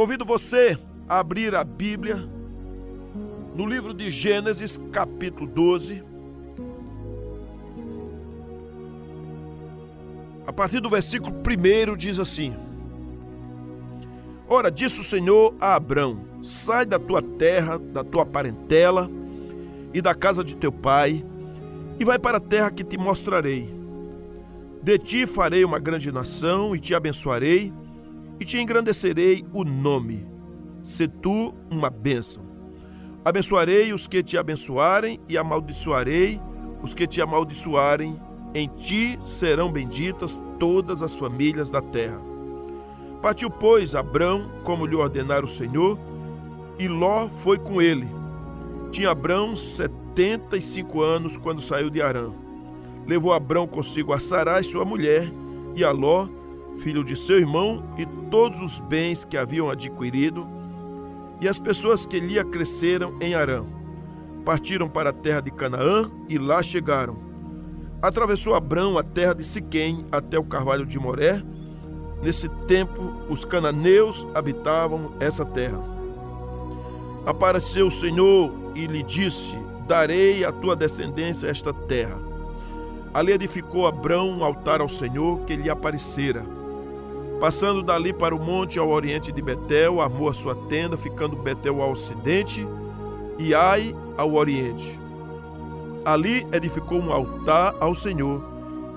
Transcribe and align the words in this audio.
Convido 0.00 0.24
você 0.24 0.78
a 1.06 1.18
abrir 1.18 1.54
a 1.54 1.62
Bíblia 1.62 2.26
no 3.54 3.66
livro 3.66 3.92
de 3.92 4.10
Gênesis, 4.10 4.80
capítulo 4.90 5.46
12. 5.46 6.02
A 10.46 10.52
partir 10.54 10.80
do 10.80 10.88
versículo 10.88 11.36
1 11.36 11.96
diz 11.98 12.18
assim: 12.18 12.56
Ora, 14.48 14.70
disse 14.70 15.02
o 15.02 15.04
Senhor 15.04 15.54
a 15.60 15.74
Abrão: 15.74 16.24
Sai 16.42 16.86
da 16.86 16.98
tua 16.98 17.20
terra, 17.20 17.78
da 17.78 18.02
tua 18.02 18.24
parentela 18.24 19.06
e 19.92 20.00
da 20.00 20.14
casa 20.14 20.42
de 20.42 20.56
teu 20.56 20.72
pai, 20.72 21.22
e 21.98 22.06
vai 22.06 22.18
para 22.18 22.38
a 22.38 22.40
terra 22.40 22.70
que 22.70 22.82
te 22.82 22.96
mostrarei. 22.96 23.68
De 24.82 24.98
ti 24.98 25.26
farei 25.26 25.62
uma 25.62 25.78
grande 25.78 26.10
nação 26.10 26.74
e 26.74 26.80
te 26.80 26.94
abençoarei 26.94 27.70
e 28.40 28.44
te 28.44 28.58
engrandecerei 28.58 29.44
o 29.52 29.62
nome. 29.62 30.26
Se 30.82 31.06
tu 31.06 31.54
uma 31.70 31.90
bênção. 31.90 32.42
Abençoarei 33.24 33.92
os 33.92 34.06
que 34.08 34.22
te 34.22 34.38
abençoarem 34.38 35.20
e 35.28 35.36
amaldiçoarei 35.36 36.40
os 36.82 36.94
que 36.94 37.06
te 37.06 37.20
amaldiçoarem. 37.20 38.18
Em 38.54 38.66
ti 38.66 39.18
serão 39.22 39.70
benditas 39.70 40.40
todas 40.58 41.02
as 41.02 41.14
famílias 41.14 41.70
da 41.70 41.82
terra. 41.82 42.20
Partiu, 43.20 43.50
pois, 43.50 43.94
Abrão, 43.94 44.50
como 44.64 44.86
lhe 44.86 44.96
ordenara 44.96 45.44
o 45.44 45.48
Senhor, 45.48 45.98
e 46.78 46.88
Ló 46.88 47.28
foi 47.28 47.58
com 47.58 47.82
ele. 47.82 48.08
Tinha 48.90 49.10
Abrão 49.10 49.54
setenta 49.54 50.56
e 50.56 50.62
cinco 50.62 51.02
anos 51.02 51.36
quando 51.36 51.60
saiu 51.60 51.90
de 51.90 52.00
Arã 52.00 52.32
levou 53.10 53.32
Abrão 53.32 53.66
consigo 53.66 54.12
a 54.12 54.20
Sarai, 54.20 54.62
sua 54.62 54.84
mulher, 54.84 55.30
e 55.74 55.84
a 55.84 55.90
Ló, 55.90 56.28
filho 56.80 57.04
de 57.04 57.16
seu 57.16 57.38
irmão, 57.38 57.82
e 57.96 58.06
todos 58.30 58.60
os 58.60 58.80
bens 58.80 59.24
que 59.24 59.36
haviam 59.36 59.70
adquirido, 59.70 60.46
e 61.40 61.48
as 61.48 61.58
pessoas 61.58 62.04
que 62.04 62.20
lhe 62.20 62.38
acresceram 62.38 63.16
em 63.20 63.34
Arã. 63.34 63.64
Partiram 64.44 64.88
para 64.88 65.10
a 65.10 65.12
terra 65.12 65.40
de 65.40 65.50
Canaã 65.50 66.10
e 66.28 66.38
lá 66.38 66.62
chegaram. 66.62 67.16
Atravessou 68.02 68.54
Abrão 68.54 68.96
a 68.96 69.02
terra 69.02 69.34
de 69.34 69.44
Siquém 69.44 70.06
até 70.10 70.38
o 70.38 70.44
carvalho 70.44 70.86
de 70.86 70.98
Moré. 70.98 71.42
Nesse 72.22 72.48
tempo, 72.66 73.02
os 73.28 73.44
cananeus 73.44 74.26
habitavam 74.34 75.12
essa 75.20 75.44
terra. 75.44 75.78
Apareceu 77.26 77.86
o 77.86 77.90
Senhor 77.90 78.52
e 78.74 78.86
lhe 78.86 79.02
disse: 79.02 79.54
Darei 79.86 80.44
à 80.44 80.52
tua 80.52 80.74
descendência 80.74 81.48
esta 81.48 81.72
terra. 81.72 82.18
Ali 83.12 83.32
edificou 83.32 83.86
Abrão 83.86 84.30
um 84.30 84.44
altar 84.44 84.80
ao 84.80 84.88
Senhor 84.88 85.40
que 85.40 85.56
lhe 85.56 85.68
aparecera. 85.68 86.59
Passando 87.40 87.82
dali 87.82 88.12
para 88.12 88.34
o 88.34 88.38
monte 88.38 88.78
ao 88.78 88.90
oriente 88.90 89.32
de 89.32 89.40
Betel, 89.40 90.00
armou 90.00 90.28
a 90.28 90.34
sua 90.34 90.54
tenda, 90.54 90.96
ficando 90.96 91.36
Betel 91.36 91.80
ao 91.80 91.92
ocidente 91.92 92.66
e 93.38 93.54
Ai 93.54 93.96
ao 94.16 94.34
oriente. 94.34 94.98
Ali 96.04 96.46
edificou 96.52 97.00
um 97.00 97.12
altar 97.12 97.74
ao 97.80 97.94
Senhor 97.94 98.44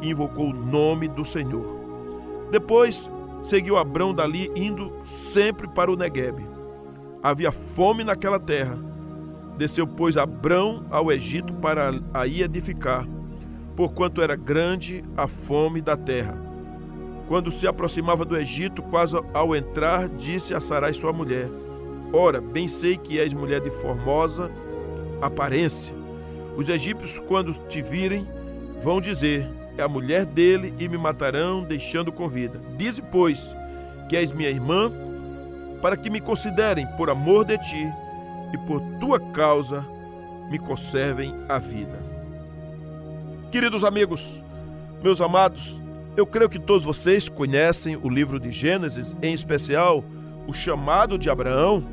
e 0.01 0.09
invocou 0.09 0.49
o 0.49 0.53
nome 0.53 1.07
do 1.07 1.23
Senhor. 1.23 1.65
Depois 2.51 3.09
seguiu 3.41 3.77
Abrão 3.77 4.13
dali, 4.13 4.51
indo 4.55 4.91
sempre 5.03 5.67
para 5.67 5.91
o 5.91 5.95
Neguebe. 5.95 6.45
Havia 7.21 7.51
fome 7.51 8.03
naquela 8.03 8.39
terra. 8.39 8.77
Desceu, 9.57 9.87
pois, 9.87 10.17
Abrão 10.17 10.85
ao 10.91 11.11
Egito 11.11 11.53
para 11.53 11.91
aí 12.13 12.41
edificar 12.41 13.07
porquanto 13.75 14.21
era 14.21 14.35
grande 14.35 15.03
a 15.17 15.27
fome 15.27 15.81
da 15.81 15.97
terra. 15.97 16.37
Quando 17.27 17.51
se 17.51 17.65
aproximava 17.67 18.25
do 18.25 18.37
Egito, 18.37 18.81
quase 18.83 19.17
ao 19.33 19.55
entrar, 19.55 20.09
disse 20.09 20.53
a 20.53 20.59
Sarai 20.59 20.93
sua 20.93 21.13
mulher: 21.13 21.49
Ora, 22.11 22.41
bem 22.41 22.67
sei 22.67 22.97
que 22.97 23.19
és 23.19 23.33
mulher 23.33 23.61
de 23.61 23.71
formosa 23.71 24.51
aparência. 25.21 25.95
Os 26.55 26.69
egípcios, 26.69 27.19
quando 27.19 27.53
te 27.67 27.81
virem, 27.81 28.27
vão 28.81 28.99
dizer: 28.99 29.49
É 29.77 29.81
a 29.81 29.87
mulher 29.87 30.25
dele 30.25 30.73
e 30.77 30.87
me 30.87 30.97
matarão, 30.97 31.63
deixando 31.63 32.11
com 32.11 32.27
vida. 32.27 32.59
Dize, 32.77 33.01
pois, 33.01 33.55
que 34.09 34.17
és 34.17 34.31
minha 34.31 34.49
irmã, 34.49 34.91
para 35.81 35.97
que 35.97 36.09
me 36.09 36.21
considerem 36.21 36.85
por 36.97 37.09
amor 37.09 37.45
de 37.45 37.57
ti 37.57 37.91
e 38.53 38.57
por 38.59 38.79
tua 38.99 39.19
causa 39.19 39.85
me 40.49 40.59
conservem 40.59 41.33
a 41.49 41.57
vida. 41.57 41.99
Queridos 43.51 43.83
amigos, 43.83 44.43
meus 45.01 45.19
amados, 45.19 45.81
eu 46.15 46.27
creio 46.27 46.49
que 46.49 46.59
todos 46.59 46.83
vocês 46.83 47.27
conhecem 47.27 47.95
o 47.95 48.09
livro 48.09 48.39
de 48.39 48.51
Gênesis, 48.51 49.15
em 49.21 49.33
especial 49.33 50.03
o 50.47 50.53
chamado 50.53 51.17
de 51.17 51.29
Abraão, 51.29 51.83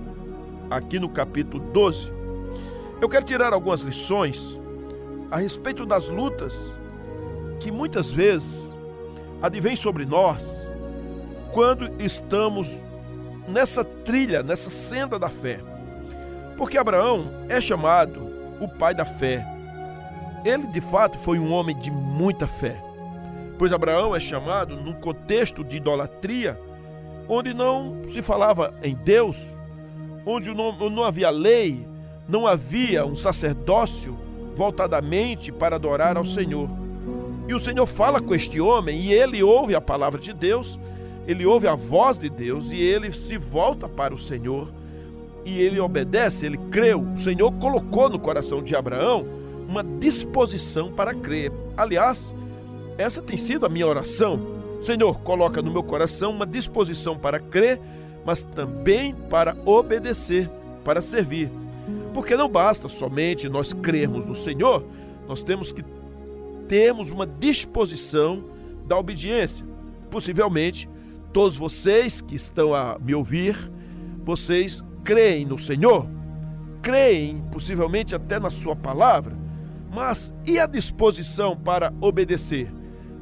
aqui 0.70 0.98
no 0.98 1.08
capítulo 1.08 1.64
12. 1.72 2.12
Eu 3.00 3.08
quero 3.08 3.24
tirar 3.24 3.52
algumas 3.52 3.80
lições 3.80 4.60
a 5.30 5.38
respeito 5.38 5.86
das 5.86 6.10
lutas 6.10 6.76
que 7.60 7.72
muitas 7.72 8.10
vezes 8.10 8.76
advêm 9.40 9.74
sobre 9.74 10.04
nós 10.04 10.70
quando 11.52 11.90
estamos 12.02 12.78
nessa 13.48 13.82
trilha, 13.82 14.42
nessa 14.42 14.68
senda 14.68 15.18
da 15.18 15.30
fé. 15.30 15.60
Porque 16.58 16.76
Abraão 16.76 17.26
é 17.48 17.58
chamado 17.58 18.20
o 18.60 18.68
pai 18.68 18.94
da 18.94 19.04
fé. 19.04 19.46
Ele 20.44 20.66
de 20.66 20.80
fato 20.80 21.18
foi 21.18 21.38
um 21.38 21.52
homem 21.52 21.78
de 21.78 21.90
muita 21.90 22.46
fé, 22.46 22.80
pois 23.60 23.74
Abraão 23.74 24.16
é 24.16 24.18
chamado 24.18 24.74
num 24.74 24.94
contexto 24.94 25.62
de 25.62 25.76
idolatria, 25.76 26.58
onde 27.28 27.52
não 27.52 28.00
se 28.06 28.22
falava 28.22 28.72
em 28.82 28.94
Deus, 28.94 29.46
onde 30.24 30.48
não, 30.54 30.88
não 30.88 31.04
havia 31.04 31.28
lei, 31.28 31.86
não 32.26 32.46
havia 32.46 33.04
um 33.04 33.14
sacerdócio 33.14 34.16
voltadamente 34.56 35.52
para 35.52 35.76
adorar 35.76 36.16
ao 36.16 36.24
Senhor. 36.24 36.70
E 37.46 37.52
o 37.52 37.60
Senhor 37.60 37.84
fala 37.84 38.18
com 38.18 38.34
este 38.34 38.58
homem 38.58 38.98
e 38.98 39.12
ele 39.12 39.42
ouve 39.42 39.74
a 39.74 39.80
palavra 39.80 40.18
de 40.18 40.32
Deus, 40.32 40.80
ele 41.28 41.44
ouve 41.44 41.68
a 41.68 41.74
voz 41.74 42.16
de 42.16 42.30
Deus 42.30 42.70
e 42.70 42.80
ele 42.80 43.12
se 43.12 43.36
volta 43.36 43.86
para 43.86 44.14
o 44.14 44.18
Senhor 44.18 44.72
e 45.44 45.60
ele 45.60 45.78
obedece, 45.78 46.46
ele 46.46 46.56
creu. 46.70 47.02
O 47.14 47.18
Senhor 47.18 47.52
colocou 47.52 48.08
no 48.08 48.18
coração 48.18 48.62
de 48.62 48.74
Abraão 48.74 49.26
uma 49.68 49.84
disposição 49.84 50.90
para 50.90 51.12
crer. 51.12 51.52
Aliás, 51.76 52.32
essa 53.00 53.22
tem 53.22 53.36
sido 53.36 53.64
a 53.64 53.68
minha 53.68 53.86
oração. 53.86 54.38
Senhor, 54.82 55.18
coloca 55.20 55.62
no 55.62 55.70
meu 55.70 55.82
coração 55.82 56.32
uma 56.32 56.46
disposição 56.46 57.18
para 57.18 57.40
crer, 57.40 57.80
mas 58.26 58.42
também 58.42 59.14
para 59.14 59.56
obedecer, 59.64 60.50
para 60.84 61.00
servir. 61.00 61.50
Porque 62.12 62.36
não 62.36 62.48
basta 62.48 62.88
somente 62.88 63.48
nós 63.48 63.72
crermos 63.72 64.26
no 64.26 64.34
Senhor, 64.34 64.84
nós 65.26 65.42
temos 65.42 65.72
que 65.72 65.82
termos 66.68 67.10
uma 67.10 67.26
disposição 67.26 68.44
da 68.86 68.98
obediência. 68.98 69.66
Possivelmente, 70.10 70.88
todos 71.32 71.56
vocês 71.56 72.20
que 72.20 72.34
estão 72.34 72.74
a 72.74 72.98
me 73.00 73.14
ouvir, 73.14 73.56
vocês 74.24 74.84
creem 75.02 75.46
no 75.46 75.58
Senhor, 75.58 76.06
creem 76.82 77.40
possivelmente 77.50 78.14
até 78.14 78.38
na 78.38 78.50
Sua 78.50 78.76
palavra, 78.76 79.36
mas 79.90 80.34
e 80.46 80.58
a 80.58 80.66
disposição 80.66 81.56
para 81.56 81.92
obedecer? 82.00 82.79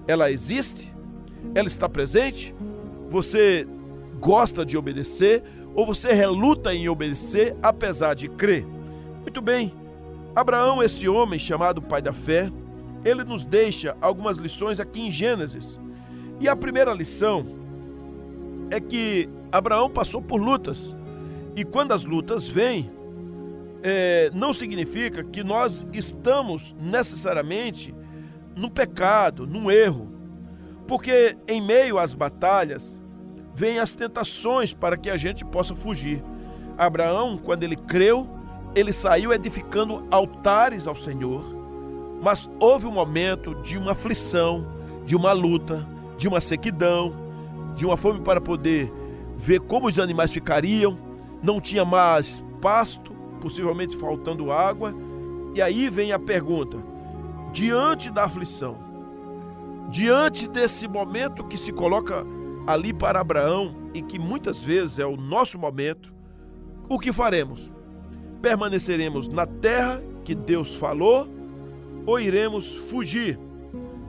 Ela 0.08 0.30
existe? 0.32 0.92
Ela 1.54 1.68
está 1.68 1.88
presente? 1.88 2.54
Você 3.10 3.68
gosta 4.18 4.64
de 4.64 4.76
obedecer 4.76 5.42
ou 5.74 5.86
você 5.86 6.12
reluta 6.12 6.74
em 6.74 6.88
obedecer 6.88 7.54
apesar 7.62 8.14
de 8.14 8.28
crer? 8.28 8.66
Muito 9.20 9.42
bem. 9.42 9.72
Abraão, 10.34 10.82
esse 10.82 11.08
homem 11.08 11.38
chamado 11.38 11.82
pai 11.82 12.00
da 12.00 12.12
fé, 12.12 12.50
ele 13.04 13.22
nos 13.22 13.44
deixa 13.44 13.96
algumas 14.00 14.38
lições 14.38 14.80
aqui 14.80 15.02
em 15.02 15.10
Gênesis. 15.10 15.78
E 16.40 16.48
a 16.48 16.56
primeira 16.56 16.92
lição 16.92 17.46
é 18.70 18.80
que 18.80 19.28
Abraão 19.52 19.90
passou 19.90 20.22
por 20.22 20.40
lutas. 20.40 20.96
E 21.54 21.64
quando 21.64 21.92
as 21.92 22.04
lutas 22.04 22.48
vêm, 22.48 22.90
é, 23.82 24.30
não 24.32 24.52
significa 24.52 25.22
que 25.22 25.42
nós 25.42 25.86
estamos 25.92 26.74
necessariamente 26.80 27.94
no 28.58 28.70
pecado, 28.70 29.46
num 29.46 29.70
erro. 29.70 30.08
Porque 30.86 31.36
em 31.46 31.60
meio 31.60 31.98
às 31.98 32.14
batalhas, 32.14 32.98
vêm 33.54 33.78
as 33.78 33.92
tentações 33.92 34.74
para 34.74 34.96
que 34.96 35.08
a 35.08 35.16
gente 35.16 35.44
possa 35.44 35.74
fugir. 35.74 36.22
Abraão, 36.76 37.38
quando 37.38 37.62
ele 37.62 37.76
creu, 37.76 38.28
ele 38.74 38.92
saiu 38.92 39.32
edificando 39.32 40.06
altares 40.10 40.86
ao 40.86 40.96
Senhor, 40.96 41.42
mas 42.22 42.48
houve 42.60 42.86
um 42.86 42.92
momento 42.92 43.54
de 43.62 43.76
uma 43.78 43.92
aflição, 43.92 44.66
de 45.04 45.16
uma 45.16 45.32
luta, 45.32 45.86
de 46.16 46.28
uma 46.28 46.40
sequidão, 46.40 47.14
de 47.74 47.86
uma 47.86 47.96
fome 47.96 48.20
para 48.20 48.40
poder 48.40 48.92
ver 49.36 49.60
como 49.60 49.86
os 49.86 49.98
animais 49.98 50.32
ficariam, 50.32 50.98
não 51.42 51.60
tinha 51.60 51.84
mais 51.84 52.44
pasto, 52.60 53.12
possivelmente 53.40 53.96
faltando 53.96 54.50
água. 54.50 54.94
E 55.54 55.62
aí 55.62 55.88
vem 55.88 56.12
a 56.12 56.18
pergunta: 56.18 56.76
diante 57.52 58.10
da 58.10 58.24
aflição, 58.24 58.78
diante 59.90 60.48
desse 60.48 60.86
momento 60.86 61.44
que 61.44 61.56
se 61.56 61.72
coloca 61.72 62.24
ali 62.66 62.92
para 62.92 63.20
Abraão, 63.20 63.74
e 63.94 64.02
que 64.02 64.18
muitas 64.18 64.62
vezes 64.62 64.98
é 64.98 65.06
o 65.06 65.16
nosso 65.16 65.58
momento, 65.58 66.12
o 66.88 66.98
que 66.98 67.12
faremos? 67.12 67.72
Permaneceremos 68.40 69.28
na 69.28 69.46
terra 69.46 70.02
que 70.24 70.34
Deus 70.34 70.74
falou 70.76 71.28
ou 72.06 72.20
iremos 72.20 72.74
fugir? 72.90 73.38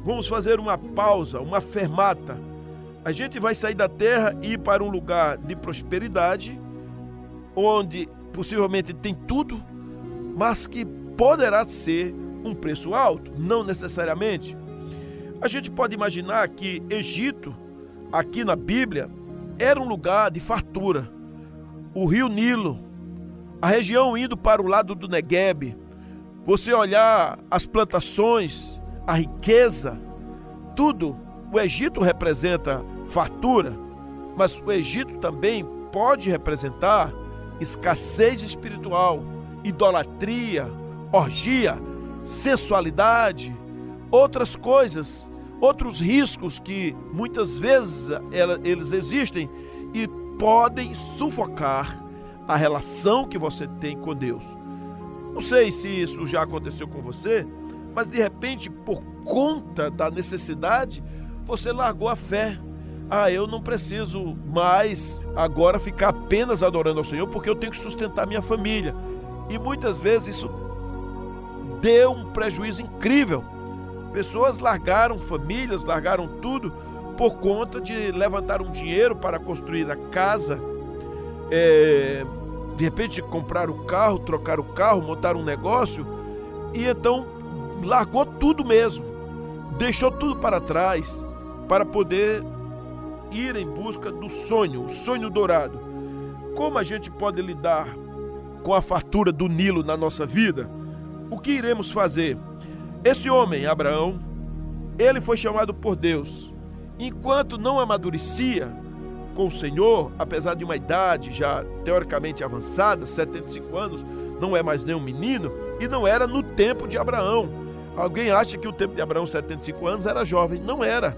Vamos 0.04 0.28
fazer 0.28 0.60
uma 0.60 0.78
pausa, 0.78 1.40
uma 1.40 1.62
fermata. 1.62 2.38
A 3.04 3.12
gente 3.12 3.40
vai 3.40 3.56
sair 3.56 3.74
da 3.74 3.90
terra 3.90 4.38
e 4.42 4.54
ir 4.54 4.60
para 4.60 4.84
um 4.84 4.90
lugar 4.90 5.38
de 5.38 5.56
prosperidade, 5.56 6.60
onde 7.56 8.08
possivelmente 8.34 8.94
tem 8.94 9.14
tudo, 9.14 9.62
mas 10.36 10.68
que 10.68 10.86
poderá 10.86 11.66
ser 11.68 12.14
um 12.44 12.54
preço 12.54 12.94
alto, 12.94 13.32
não 13.38 13.64
necessariamente. 13.64 14.58
A 15.42 15.48
gente 15.48 15.72
pode 15.72 15.96
imaginar 15.96 16.48
que 16.50 16.84
Egito, 16.90 17.56
aqui 18.12 18.44
na 18.44 18.56
Bíblia, 18.56 19.10
era 19.58 19.80
um 19.80 19.88
lugar 19.88 20.32
de 20.32 20.40
fartura. 20.40 21.10
O 21.94 22.06
rio 22.06 22.28
Nilo, 22.28 22.80
a 23.62 23.68
região 23.68 24.18
indo 24.18 24.38
para 24.38 24.62
o 24.62 24.68
lado 24.68 24.96
do 24.96 25.08
Negueb, 25.08 25.76
você 26.44 26.74
olhar 26.74 27.40
as 27.50 27.66
plantações, 27.66 28.82
a 29.06 29.14
riqueza, 29.14 30.00
tudo. 30.76 31.18
O 31.52 31.60
Egito 31.60 32.02
representa 32.02 32.84
fartura, 33.10 33.74
mas 34.38 34.60
o 34.60 34.72
Egito 34.72 35.18
também 35.18 35.66
pode 35.92 36.30
representar 36.30 37.12
escassez 37.60 38.42
espiritual, 38.42 39.24
idolatria, 39.64 40.68
orgia, 41.12 41.78
sensualidade, 42.30 43.56
outras 44.12 44.56
coisas, 44.56 45.32
outros 45.60 46.00
riscos 46.00 46.60
que 46.60 46.96
muitas 47.12 47.58
vezes 47.58 48.08
eles 48.64 48.92
existem 48.92 49.50
e 49.96 50.08
podem 50.38 50.94
sufocar 50.94 52.06
a 52.48 52.56
relação 52.56 53.26
que 53.26 53.38
você 53.38 53.68
tem 53.68 53.98
com 53.98 54.14
Deus. 54.14 54.46
Não 55.34 55.42
sei 55.42 55.72
se 55.72 55.88
isso 55.88 56.28
já 56.28 56.44
aconteceu 56.44 56.88
com 56.88 57.02
você, 57.02 57.48
mas 57.96 58.08
de 58.08 58.18
repente, 58.18 58.70
por 58.70 59.02
conta 59.26 59.90
da 59.90 60.12
necessidade, 60.12 61.04
você 61.46 61.72
largou 61.72 62.10
a 62.10 62.16
fé. 62.16 62.60
Ah, 63.10 63.32
eu 63.32 63.48
não 63.48 63.60
preciso 63.60 64.38
mais 64.46 65.26
agora 65.36 65.80
ficar 65.80 66.10
apenas 66.10 66.62
adorando 66.62 67.00
ao 67.00 67.04
Senhor 67.04 67.28
porque 67.28 67.50
eu 67.50 67.56
tenho 67.56 67.72
que 67.72 67.78
sustentar 67.78 68.28
minha 68.28 68.42
família. 68.42 68.94
E 69.50 69.58
muitas 69.58 69.98
vezes 69.98 70.38
isso 70.38 70.69
deu 71.82 72.12
um 72.12 72.26
prejuízo 72.32 72.82
incrível. 72.82 73.44
Pessoas 74.14 74.60
largaram 74.60 75.20
famílias, 75.20 75.84
largaram 75.84 76.28
tudo 76.28 76.72
por 77.18 77.36
conta 77.36 77.82
de 77.82 78.12
levantar 78.12 78.62
um 78.62 78.72
dinheiro 78.72 79.16
para 79.16 79.38
construir 79.40 79.90
a 79.92 79.96
casa, 79.96 80.60
é, 81.52 82.26
de 82.76 82.84
repente 82.84 83.22
comprar 83.22 83.70
o 83.70 83.84
carro, 83.86 84.20
trocar 84.20 84.60
o 84.60 84.64
carro, 84.64 85.02
montar 85.02 85.36
um 85.36 85.44
negócio 85.44 86.06
e 86.74 86.86
então 86.86 87.26
largou 87.84 88.26
tudo 88.26 88.64
mesmo, 88.64 89.06
deixou 89.78 90.12
tudo 90.12 90.38
para 90.38 90.60
trás 90.60 91.26
para 91.68 91.86
poder 91.86 92.44
ir 93.32 93.56
em 93.56 93.68
busca 93.68 94.12
do 94.12 94.30
sonho, 94.30 94.86
o 94.86 94.90
sonho 94.90 95.30
dourado. 95.30 95.80
Como 96.56 96.78
a 96.78 96.84
gente 96.84 97.12
pode 97.12 97.42
lidar 97.42 97.88
com 98.64 98.74
a 98.74 98.82
fartura 98.82 99.32
do 99.32 99.48
Nilo 99.48 99.84
na 99.84 99.96
nossa 99.96 100.26
vida? 100.26 100.79
O 101.30 101.40
que 101.40 101.52
iremos 101.52 101.92
fazer? 101.92 102.38
Esse 103.04 103.30
homem, 103.30 103.66
Abraão, 103.66 104.20
ele 104.98 105.22
foi 105.22 105.38
chamado 105.38 105.74
por 105.74 105.96
Deus. 105.96 106.54
Enquanto 106.98 107.58
não 107.58 107.80
amadurecia 107.80 108.70
com 109.36 109.48
o 109.48 109.52
Senhor, 109.52 110.12
apesar 110.20 110.56
de 110.56 110.66
uma 110.66 110.76
idade 110.76 111.32
já 111.32 111.64
teoricamente 111.86 112.44
avançada, 112.44 113.06
75 113.06 113.78
anos, 113.78 114.06
não 114.42 114.58
é 114.58 114.62
mais 114.62 114.84
nem 114.84 114.96
um 114.96 115.00
menino, 115.00 115.52
e 115.80 115.88
não 115.88 116.06
era 116.06 116.28
no 116.28 116.44
tempo 116.44 116.88
de 116.88 116.98
Abraão. 116.98 117.50
Alguém 117.96 118.32
acha 118.32 118.58
que 118.58 118.68
o 118.68 118.74
tempo 118.74 118.96
de 118.96 119.02
Abraão, 119.02 119.26
75 119.26 119.88
anos, 119.88 120.06
era 120.06 120.26
jovem. 120.26 120.60
Não 120.60 120.84
era. 120.84 121.16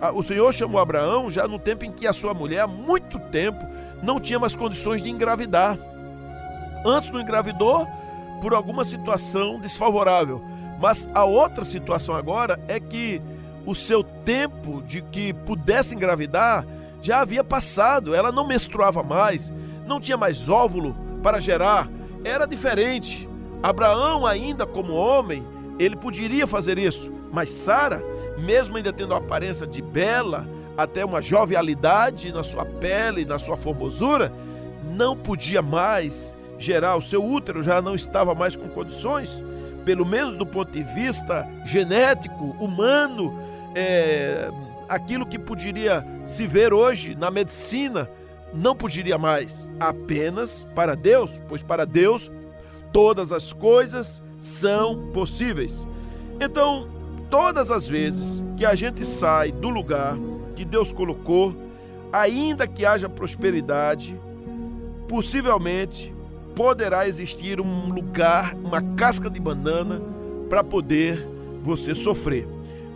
Ah, 0.00 0.12
o 0.12 0.22
Senhor 0.22 0.52
chamou 0.52 0.80
Abraão 0.80 1.30
já 1.30 1.48
no 1.48 1.58
tempo 1.58 1.84
em 1.84 1.92
que 1.92 2.06
a 2.06 2.12
sua 2.12 2.34
mulher, 2.34 2.60
há 2.60 2.66
muito 2.66 3.18
tempo, 3.18 3.58
não 4.02 4.20
tinha 4.20 4.38
mais 4.38 4.54
condições 4.54 5.02
de 5.02 5.10
engravidar. 5.10 5.78
Antes 6.84 7.10
não 7.10 7.20
engravidou, 7.20 7.86
por 8.40 8.54
alguma 8.54 8.84
situação 8.84 9.58
desfavorável. 9.58 10.42
Mas 10.78 11.08
a 11.14 11.24
outra 11.24 11.64
situação 11.64 12.14
agora 12.14 12.60
é 12.68 12.78
que 12.78 13.20
o 13.64 13.74
seu 13.74 14.02
tempo 14.02 14.82
de 14.82 15.02
que 15.02 15.32
pudesse 15.32 15.94
engravidar 15.94 16.66
já 17.02 17.20
havia 17.20 17.44
passado, 17.44 18.14
ela 18.14 18.32
não 18.32 18.46
menstruava 18.46 19.02
mais, 19.02 19.52
não 19.86 20.00
tinha 20.00 20.16
mais 20.16 20.48
óvulo 20.48 20.96
para 21.22 21.40
gerar, 21.40 21.88
era 22.24 22.46
diferente. 22.46 23.28
Abraão, 23.62 24.26
ainda 24.26 24.66
como 24.66 24.94
homem, 24.94 25.46
ele 25.78 25.96
poderia 25.96 26.46
fazer 26.46 26.78
isso, 26.78 27.12
mas 27.32 27.50
Sara, 27.50 28.02
mesmo 28.38 28.76
ainda 28.76 28.92
tendo 28.92 29.14
a 29.14 29.18
aparência 29.18 29.66
de 29.66 29.80
bela, 29.80 30.46
até 30.76 31.04
uma 31.04 31.22
jovialidade 31.22 32.32
na 32.32 32.44
sua 32.44 32.64
pele, 32.64 33.24
na 33.24 33.38
sua 33.38 33.56
formosura, 33.56 34.32
não 34.94 35.16
podia 35.16 35.62
mais 35.62 36.35
gerar, 36.58 36.96
o 36.96 37.02
seu 37.02 37.24
útero 37.24 37.62
já 37.62 37.80
não 37.82 37.94
estava 37.94 38.34
mais 38.34 38.56
com 38.56 38.68
condições, 38.68 39.42
pelo 39.84 40.04
menos 40.04 40.34
do 40.34 40.46
ponto 40.46 40.72
de 40.72 40.82
vista 40.82 41.46
genético, 41.64 42.56
humano, 42.58 43.32
é, 43.74 44.50
aquilo 44.88 45.26
que 45.26 45.38
poderia 45.38 46.04
se 46.24 46.46
ver 46.46 46.72
hoje 46.72 47.14
na 47.14 47.30
medicina, 47.30 48.08
não 48.52 48.74
poderia 48.74 49.18
mais, 49.18 49.68
apenas 49.78 50.66
para 50.74 50.96
Deus, 50.96 51.40
pois 51.48 51.62
para 51.62 51.84
Deus 51.84 52.30
todas 52.92 53.32
as 53.32 53.52
coisas 53.52 54.22
são 54.38 55.10
possíveis. 55.12 55.86
Então, 56.40 56.88
todas 57.30 57.70
as 57.70 57.86
vezes 57.86 58.42
que 58.56 58.64
a 58.64 58.74
gente 58.74 59.04
sai 59.04 59.52
do 59.52 59.68
lugar 59.68 60.16
que 60.54 60.64
Deus 60.64 60.92
colocou, 60.92 61.54
ainda 62.12 62.66
que 62.66 62.86
haja 62.86 63.08
prosperidade, 63.08 64.18
possivelmente 65.06 66.15
poderá 66.56 67.06
existir 67.06 67.60
um 67.60 67.92
lugar, 67.92 68.54
uma 68.64 68.80
casca 68.80 69.28
de 69.28 69.38
banana 69.38 70.00
para 70.48 70.64
poder 70.64 71.28
você 71.62 71.94
sofrer. 71.94 72.48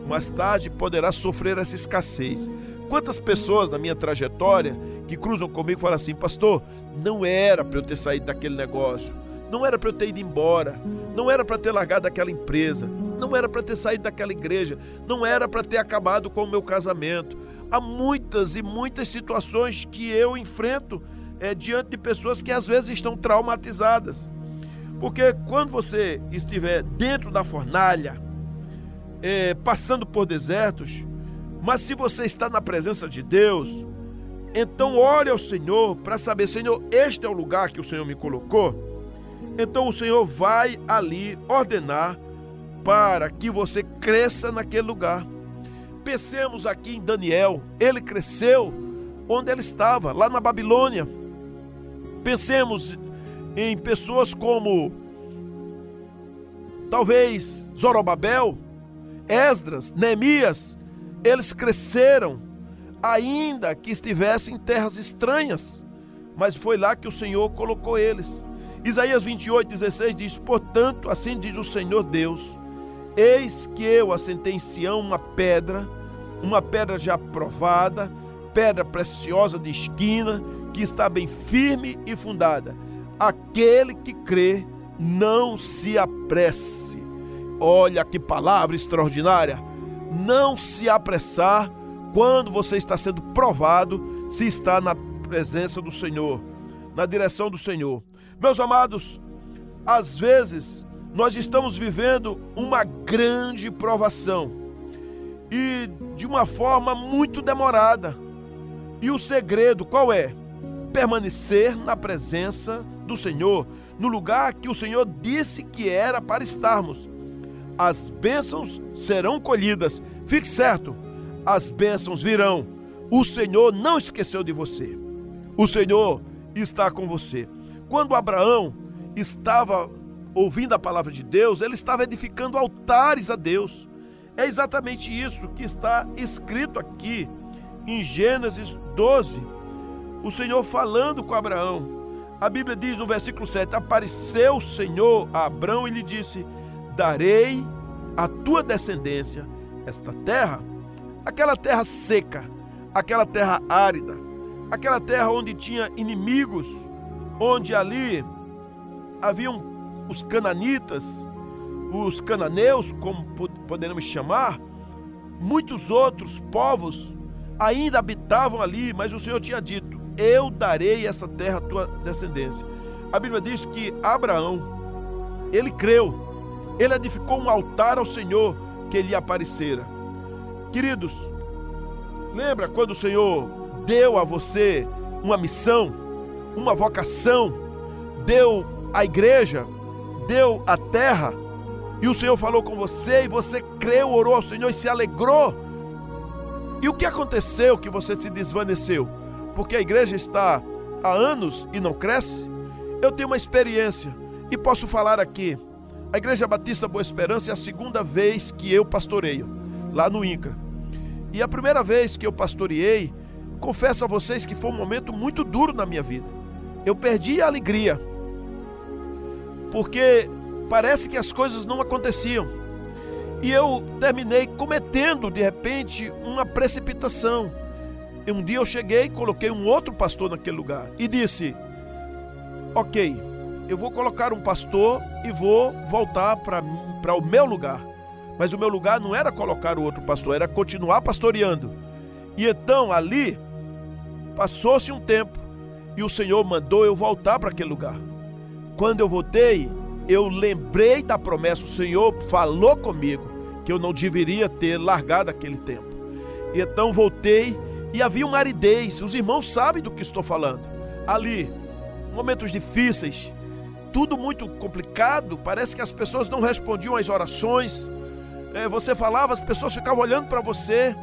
Mais 0.08 0.30
tarde 0.30 0.70
poderá 0.70 1.12
sofrer 1.12 1.58
essa 1.58 1.76
escassez. 1.76 2.50
Quantas 2.88 3.20
pessoas 3.20 3.68
na 3.68 3.78
minha 3.78 3.94
trajetória 3.94 4.74
que 5.06 5.14
cruzam 5.14 5.46
comigo 5.46 5.78
falam 5.78 5.96
assim, 5.96 6.14
pastor, 6.14 6.62
não 6.96 7.22
era 7.22 7.62
para 7.62 7.78
eu 7.78 7.82
ter 7.82 7.96
saído 7.96 8.26
daquele 8.26 8.56
negócio, 8.56 9.14
não 9.52 9.64
era 9.66 9.78
para 9.78 9.90
eu 9.90 9.92
ter 9.92 10.08
ido 10.08 10.18
embora, 10.18 10.80
não 11.14 11.30
era 11.30 11.44
para 11.44 11.58
ter 11.58 11.70
largado 11.70 12.08
aquela 12.08 12.30
empresa, 12.30 12.86
não 12.86 13.36
era 13.36 13.46
para 13.46 13.62
ter 13.62 13.76
saído 13.76 14.04
daquela 14.04 14.32
igreja, 14.32 14.78
não 15.06 15.24
era 15.26 15.46
para 15.46 15.62
ter 15.62 15.76
acabado 15.76 16.30
com 16.30 16.44
o 16.44 16.50
meu 16.50 16.62
casamento. 16.62 17.36
Há 17.70 17.78
muitas 17.78 18.56
e 18.56 18.62
muitas 18.62 19.08
situações 19.08 19.84
que 19.84 20.10
eu 20.10 20.34
enfrento 20.34 21.02
é, 21.40 21.54
diante 21.54 21.90
de 21.90 21.98
pessoas 21.98 22.42
que 22.42 22.52
às 22.52 22.66
vezes 22.66 22.90
estão 22.90 23.16
traumatizadas. 23.16 24.28
Porque 25.00 25.32
quando 25.48 25.70
você 25.70 26.20
estiver 26.30 26.82
dentro 26.82 27.30
da 27.30 27.42
fornalha, 27.42 28.20
é, 29.22 29.54
passando 29.54 30.06
por 30.06 30.26
desertos, 30.26 31.04
mas 31.62 31.80
se 31.80 31.94
você 31.94 32.24
está 32.24 32.48
na 32.48 32.60
presença 32.60 33.08
de 33.08 33.22
Deus, 33.22 33.86
então 34.54 34.96
ore 34.96 35.30
ao 35.30 35.38
Senhor 35.38 35.96
para 35.96 36.18
saber, 36.18 36.46
Senhor, 36.46 36.82
este 36.90 37.24
é 37.24 37.28
o 37.28 37.32
lugar 37.32 37.70
que 37.70 37.80
o 37.80 37.84
Senhor 37.84 38.04
me 38.04 38.14
colocou. 38.14 38.88
Então 39.58 39.88
o 39.88 39.92
Senhor 39.92 40.24
vai 40.26 40.78
ali 40.86 41.38
ordenar 41.48 42.18
para 42.84 43.30
que 43.30 43.50
você 43.50 43.82
cresça 43.82 44.52
naquele 44.52 44.86
lugar. 44.86 45.26
Pensemos 46.04 46.66
aqui 46.66 46.96
em 46.96 47.00
Daniel, 47.00 47.62
ele 47.78 48.00
cresceu 48.00 48.72
onde 49.28 49.50
ele 49.50 49.60
estava, 49.60 50.12
lá 50.12 50.28
na 50.28 50.40
Babilônia. 50.40 51.06
Pensemos 52.22 52.98
em 53.56 53.76
pessoas 53.76 54.34
como 54.34 54.92
talvez 56.90 57.70
Zorobabel, 57.76 58.58
Esdras, 59.28 59.92
Neemias, 59.92 60.78
eles 61.24 61.52
cresceram 61.52 62.42
ainda 63.02 63.74
que 63.74 63.90
estivessem 63.90 64.54
em 64.54 64.58
terras 64.58 64.96
estranhas, 64.96 65.84
mas 66.36 66.56
foi 66.56 66.76
lá 66.76 66.96
que 66.96 67.08
o 67.08 67.12
Senhor 67.12 67.50
colocou 67.50 67.98
eles. 67.98 68.44
Isaías 68.84 69.22
28, 69.22 69.68
16 69.68 70.14
diz: 70.14 70.38
Portanto, 70.38 71.10
assim 71.10 71.38
diz 71.38 71.56
o 71.56 71.64
Senhor 71.64 72.02
Deus: 72.02 72.56
Eis 73.16 73.68
que 73.74 73.84
eu 73.84 74.12
assentei 74.12 74.54
em 74.54 74.58
Sião 74.58 75.00
uma 75.00 75.18
pedra, 75.18 75.86
uma 76.42 76.62
pedra 76.62 76.98
já 76.98 77.18
provada, 77.18 78.10
pedra 78.54 78.84
preciosa 78.84 79.58
de 79.58 79.70
esquina, 79.70 80.42
que 80.72 80.82
está 80.82 81.08
bem 81.08 81.26
firme 81.26 81.98
e 82.06 82.16
fundada. 82.16 82.76
Aquele 83.18 83.94
que 83.94 84.12
crê, 84.12 84.66
não 84.98 85.56
se 85.56 85.98
apresse. 85.98 86.98
Olha 87.58 88.04
que 88.04 88.18
palavra 88.18 88.76
extraordinária! 88.76 89.58
Não 90.12 90.56
se 90.56 90.88
apressar 90.88 91.70
quando 92.12 92.50
você 92.50 92.76
está 92.76 92.96
sendo 92.96 93.22
provado, 93.22 94.26
se 94.28 94.46
está 94.46 94.80
na 94.80 94.94
presença 94.94 95.80
do 95.80 95.90
Senhor, 95.90 96.40
na 96.96 97.06
direção 97.06 97.50
do 97.50 97.56
Senhor. 97.56 98.02
Meus 98.40 98.58
amados, 98.58 99.20
às 99.86 100.18
vezes 100.18 100.86
nós 101.14 101.36
estamos 101.36 101.76
vivendo 101.76 102.40
uma 102.56 102.84
grande 102.84 103.70
provação 103.70 104.50
e 105.50 105.88
de 106.16 106.26
uma 106.26 106.46
forma 106.46 106.94
muito 106.94 107.42
demorada. 107.42 108.16
E 109.02 109.10
o 109.10 109.18
segredo 109.18 109.84
qual 109.84 110.12
é? 110.12 110.34
Permanecer 110.92 111.76
na 111.76 111.96
presença 111.96 112.84
do 113.06 113.16
Senhor, 113.16 113.66
no 113.98 114.08
lugar 114.08 114.54
que 114.54 114.68
o 114.68 114.74
Senhor 114.74 115.08
disse 115.20 115.62
que 115.62 115.88
era 115.88 116.20
para 116.20 116.42
estarmos. 116.42 117.08
As 117.76 118.10
bênçãos 118.10 118.80
serão 118.94 119.40
colhidas. 119.40 120.02
Fique 120.26 120.46
certo, 120.46 120.94
as 121.44 121.70
bênçãos 121.70 122.22
virão. 122.22 122.66
O 123.10 123.24
Senhor 123.24 123.72
não 123.72 123.98
esqueceu 123.98 124.44
de 124.44 124.52
você. 124.52 124.98
O 125.56 125.66
Senhor 125.66 126.22
está 126.54 126.90
com 126.90 127.06
você. 127.06 127.48
Quando 127.88 128.14
Abraão 128.14 128.74
estava 129.16 129.90
ouvindo 130.34 130.74
a 130.74 130.78
palavra 130.78 131.12
de 131.12 131.24
Deus, 131.24 131.60
ele 131.60 131.74
estava 131.74 132.04
edificando 132.04 132.56
altares 132.56 133.30
a 133.30 133.36
Deus. 133.36 133.88
É 134.36 134.46
exatamente 134.46 135.10
isso 135.10 135.48
que 135.48 135.64
está 135.64 136.06
escrito 136.16 136.78
aqui 136.78 137.28
em 137.86 138.02
Gênesis 138.02 138.78
12. 138.94 139.40
O 140.22 140.30
Senhor 140.30 140.62
falando 140.62 141.24
com 141.24 141.34
Abraão. 141.34 142.00
A 142.40 142.48
Bíblia 142.48 142.76
diz 142.76 142.98
no 142.98 143.06
versículo 143.06 143.46
7: 143.46 143.74
Apareceu 143.74 144.56
o 144.56 144.60
Senhor 144.60 145.28
a 145.32 145.46
Abraão 145.46 145.86
e 145.86 145.90
lhe 145.90 146.02
disse: 146.02 146.46
Darei 146.96 147.64
à 148.16 148.28
tua 148.28 148.62
descendência 148.62 149.46
esta 149.86 150.12
terra, 150.24 150.60
aquela 151.24 151.56
terra 151.56 151.84
seca, 151.84 152.44
aquela 152.94 153.24
terra 153.24 153.60
árida, 153.68 154.16
aquela 154.70 155.00
terra 155.00 155.30
onde 155.30 155.54
tinha 155.54 155.90
inimigos, 155.96 156.66
onde 157.38 157.74
ali 157.74 158.24
haviam 159.22 159.62
os 160.08 160.22
cananitas, 160.22 161.30
os 161.92 162.20
cananeus, 162.20 162.92
como 162.92 163.24
poderemos 163.66 164.04
chamar, 164.04 164.58
muitos 165.40 165.90
outros 165.90 166.40
povos 166.50 167.16
ainda 167.58 167.98
habitavam 167.98 168.62
ali, 168.62 168.92
mas 168.94 169.12
o 169.12 169.18
Senhor 169.18 169.40
tinha 169.40 169.60
dito: 169.60 169.99
Eu 170.20 170.50
darei 170.50 171.06
essa 171.06 171.26
terra 171.26 171.56
à 171.56 171.60
tua 171.62 171.86
descendência. 172.04 172.66
A 173.10 173.18
Bíblia 173.18 173.40
diz 173.40 173.64
que 173.64 173.94
Abraão, 174.02 174.60
ele 175.50 175.70
creu, 175.70 176.14
ele 176.78 176.92
edificou 176.92 177.40
um 177.40 177.48
altar 177.48 177.96
ao 177.96 178.04
Senhor 178.04 178.54
que 178.90 179.00
lhe 179.00 179.14
aparecera. 179.14 179.82
Queridos, 180.70 181.14
lembra 182.34 182.68
quando 182.68 182.90
o 182.90 182.94
Senhor 182.94 183.48
deu 183.86 184.18
a 184.18 184.24
você 184.24 184.86
uma 185.22 185.38
missão, 185.38 185.90
uma 186.54 186.74
vocação, 186.74 187.54
deu 188.26 188.66
a 188.92 189.02
igreja, 189.06 189.66
deu 190.26 190.62
a 190.66 190.76
terra, 190.76 191.32
e 192.02 192.08
o 192.08 192.14
Senhor 192.14 192.36
falou 192.36 192.62
com 192.62 192.76
você, 192.76 193.24
e 193.24 193.28
você 193.28 193.62
creu, 193.78 194.10
orou 194.10 194.34
ao 194.34 194.42
Senhor 194.42 194.68
e 194.68 194.74
se 194.74 194.86
alegrou. 194.86 195.54
E 196.82 196.88
o 196.90 196.94
que 196.94 197.06
aconteceu 197.06 197.78
que 197.78 197.88
você 197.88 198.14
se 198.20 198.28
desvaneceu? 198.28 199.19
Porque 199.54 199.76
a 199.76 199.80
igreja 199.80 200.16
está 200.16 200.62
há 201.02 201.12
anos 201.12 201.66
e 201.72 201.80
não 201.80 201.92
cresce? 201.92 202.50
Eu 203.02 203.10
tenho 203.12 203.28
uma 203.28 203.36
experiência 203.36 204.14
e 204.50 204.58
posso 204.58 204.86
falar 204.86 205.20
aqui. 205.20 205.58
A 206.12 206.18
Igreja 206.18 206.46
Batista 206.46 206.88
Boa 206.88 207.02
Esperança 207.02 207.50
é 207.50 207.52
a 207.52 207.56
segunda 207.56 208.02
vez 208.02 208.50
que 208.50 208.72
eu 208.72 208.84
pastoreio, 208.84 209.48
lá 209.92 210.10
no 210.10 210.24
INCRA. 210.24 210.56
E 211.32 211.40
a 211.40 211.46
primeira 211.46 211.84
vez 211.84 212.16
que 212.16 212.26
eu 212.26 212.32
pastoreei, 212.32 213.14
confesso 213.60 214.04
a 214.04 214.08
vocês 214.08 214.44
que 214.44 214.54
foi 214.54 214.70
um 214.70 214.76
momento 214.76 215.12
muito 215.12 215.44
duro 215.44 215.72
na 215.72 215.86
minha 215.86 216.02
vida. 216.02 216.26
Eu 216.84 216.96
perdi 216.96 217.40
a 217.40 217.46
alegria, 217.46 218.00
porque 219.70 220.28
parece 220.68 221.08
que 221.08 221.16
as 221.16 221.32
coisas 221.32 221.64
não 221.64 221.80
aconteciam. 221.80 222.48
E 223.40 223.50
eu 223.50 223.82
terminei 224.00 224.46
cometendo, 224.46 225.30
de 225.30 225.40
repente, 225.40 226.12
uma 226.24 226.44
precipitação. 226.44 227.52
E 228.26 228.32
um 228.32 228.42
dia 228.42 228.56
eu 228.58 228.66
cheguei, 228.66 229.08
coloquei 229.08 229.50
um 229.50 229.66
outro 229.66 229.92
pastor 229.92 230.30
naquele 230.30 230.56
lugar 230.56 230.90
e 230.98 231.08
disse: 231.08 231.54
Ok, 232.74 233.20
eu 233.68 233.76
vou 233.76 233.90
colocar 233.90 234.32
um 234.32 234.40
pastor 234.40 235.00
e 235.24 235.32
vou 235.32 235.72
voltar 235.88 236.36
para 236.36 237.14
o 237.14 237.20
meu 237.20 237.44
lugar. 237.44 237.80
Mas 238.38 238.52
o 238.52 238.58
meu 238.58 238.68
lugar 238.68 239.00
não 239.00 239.14
era 239.14 239.30
colocar 239.30 239.78
o 239.78 239.82
outro 239.82 240.02
pastor, 240.02 240.34
era 240.34 240.48
continuar 240.48 241.02
pastoreando. 241.02 241.72
E 242.36 242.46
então 242.46 242.92
ali 242.92 243.38
passou-se 244.34 244.90
um 244.90 245.00
tempo 245.00 245.38
e 245.96 246.02
o 246.02 246.08
Senhor 246.08 246.42
mandou 246.44 246.84
eu 246.84 246.94
voltar 246.94 247.38
para 247.38 247.50
aquele 247.50 247.68
lugar. 247.68 247.96
Quando 248.76 249.00
eu 249.00 249.08
voltei, 249.08 249.70
eu 250.08 250.28
lembrei 250.28 251.02
da 251.02 251.18
promessa, 251.18 251.62
o 251.62 251.68
Senhor 251.68 252.14
falou 252.30 252.76
comigo 252.76 253.28
que 253.64 253.70
eu 253.70 253.78
não 253.78 253.92
deveria 253.92 254.48
ter 254.48 254.78
largado 254.78 255.30
aquele 255.30 255.58
tempo. 255.58 255.84
E 256.54 256.60
então 256.60 256.92
voltei 256.92 257.56
e 257.92 258.02
havia 258.02 258.26
uma 258.26 258.38
aridez, 258.38 259.00
os 259.00 259.14
irmãos 259.14 259.52
sabem 259.52 259.82
do 259.82 259.90
que 259.90 260.02
estou 260.02 260.22
falando. 260.22 260.60
Ali, 261.06 261.52
momentos 262.12 262.52
difíceis, 262.52 263.32
tudo 263.92 264.16
muito 264.16 264.48
complicado, 264.48 265.36
parece 265.36 265.74
que 265.74 265.82
as 265.82 265.92
pessoas 265.92 266.28
não 266.28 266.40
respondiam 266.40 266.96
às 266.96 267.08
orações. 267.08 267.90
É, 268.54 268.68
você 268.68 268.94
falava, 268.94 269.32
as 269.32 269.42
pessoas 269.42 269.74
ficavam 269.74 270.00
olhando 270.00 270.28
para 270.28 270.40
você. 270.40 270.94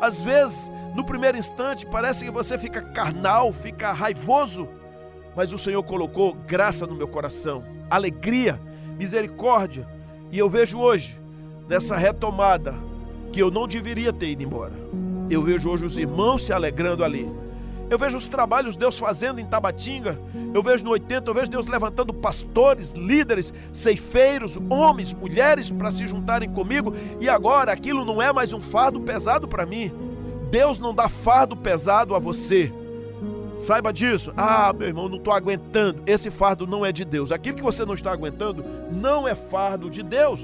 Às 0.00 0.20
vezes, 0.20 0.70
no 0.94 1.04
primeiro 1.04 1.36
instante, 1.36 1.84
parece 1.86 2.24
que 2.24 2.30
você 2.30 2.58
fica 2.58 2.80
carnal, 2.80 3.52
fica 3.52 3.92
raivoso, 3.92 4.68
mas 5.34 5.52
o 5.52 5.58
Senhor 5.58 5.82
colocou 5.82 6.34
graça 6.34 6.86
no 6.86 6.94
meu 6.94 7.08
coração, 7.08 7.64
alegria, 7.90 8.60
misericórdia, 8.96 9.86
e 10.30 10.38
eu 10.38 10.48
vejo 10.48 10.78
hoje, 10.78 11.20
nessa 11.68 11.96
retomada, 11.96 12.74
que 13.32 13.42
eu 13.42 13.50
não 13.50 13.66
deveria 13.66 14.12
ter 14.12 14.30
ido 14.30 14.42
embora. 14.42 14.72
Eu 15.28 15.42
vejo 15.42 15.68
hoje 15.68 15.84
os 15.84 15.98
irmãos 15.98 16.44
se 16.44 16.52
alegrando 16.52 17.04
ali. 17.04 17.28
Eu 17.88 17.98
vejo 17.98 18.16
os 18.16 18.26
trabalhos 18.26 18.76
Deus 18.76 18.98
fazendo 18.98 19.40
em 19.40 19.46
Tabatinga. 19.46 20.18
Eu 20.52 20.62
vejo 20.62 20.84
no 20.84 20.90
80, 20.90 21.30
eu 21.30 21.34
vejo 21.34 21.50
Deus 21.50 21.68
levantando 21.68 22.12
pastores, 22.12 22.92
líderes, 22.92 23.54
ceifeiros, 23.72 24.58
homens, 24.68 25.12
mulheres 25.12 25.70
para 25.70 25.90
se 25.90 26.06
juntarem 26.06 26.50
comigo. 26.50 26.94
E 27.20 27.28
agora 27.28 27.72
aquilo 27.72 28.04
não 28.04 28.20
é 28.20 28.32
mais 28.32 28.52
um 28.52 28.60
fardo 28.60 29.00
pesado 29.00 29.46
para 29.46 29.66
mim. 29.66 29.92
Deus 30.50 30.78
não 30.78 30.94
dá 30.94 31.08
fardo 31.08 31.56
pesado 31.56 32.14
a 32.14 32.18
você. 32.18 32.72
Saiba 33.56 33.92
disso. 33.92 34.32
Ah, 34.36 34.72
meu 34.72 34.88
irmão, 34.88 35.08
não 35.08 35.16
estou 35.16 35.32
aguentando. 35.32 36.02
Esse 36.06 36.30
fardo 36.30 36.66
não 36.66 36.84
é 36.84 36.92
de 36.92 37.04
Deus. 37.04 37.32
Aquilo 37.32 37.56
que 37.56 37.62
você 37.62 37.84
não 37.84 37.94
está 37.94 38.12
aguentando 38.12 38.64
não 38.90 39.26
é 39.26 39.34
fardo 39.34 39.88
de 39.88 40.02
Deus. 40.02 40.40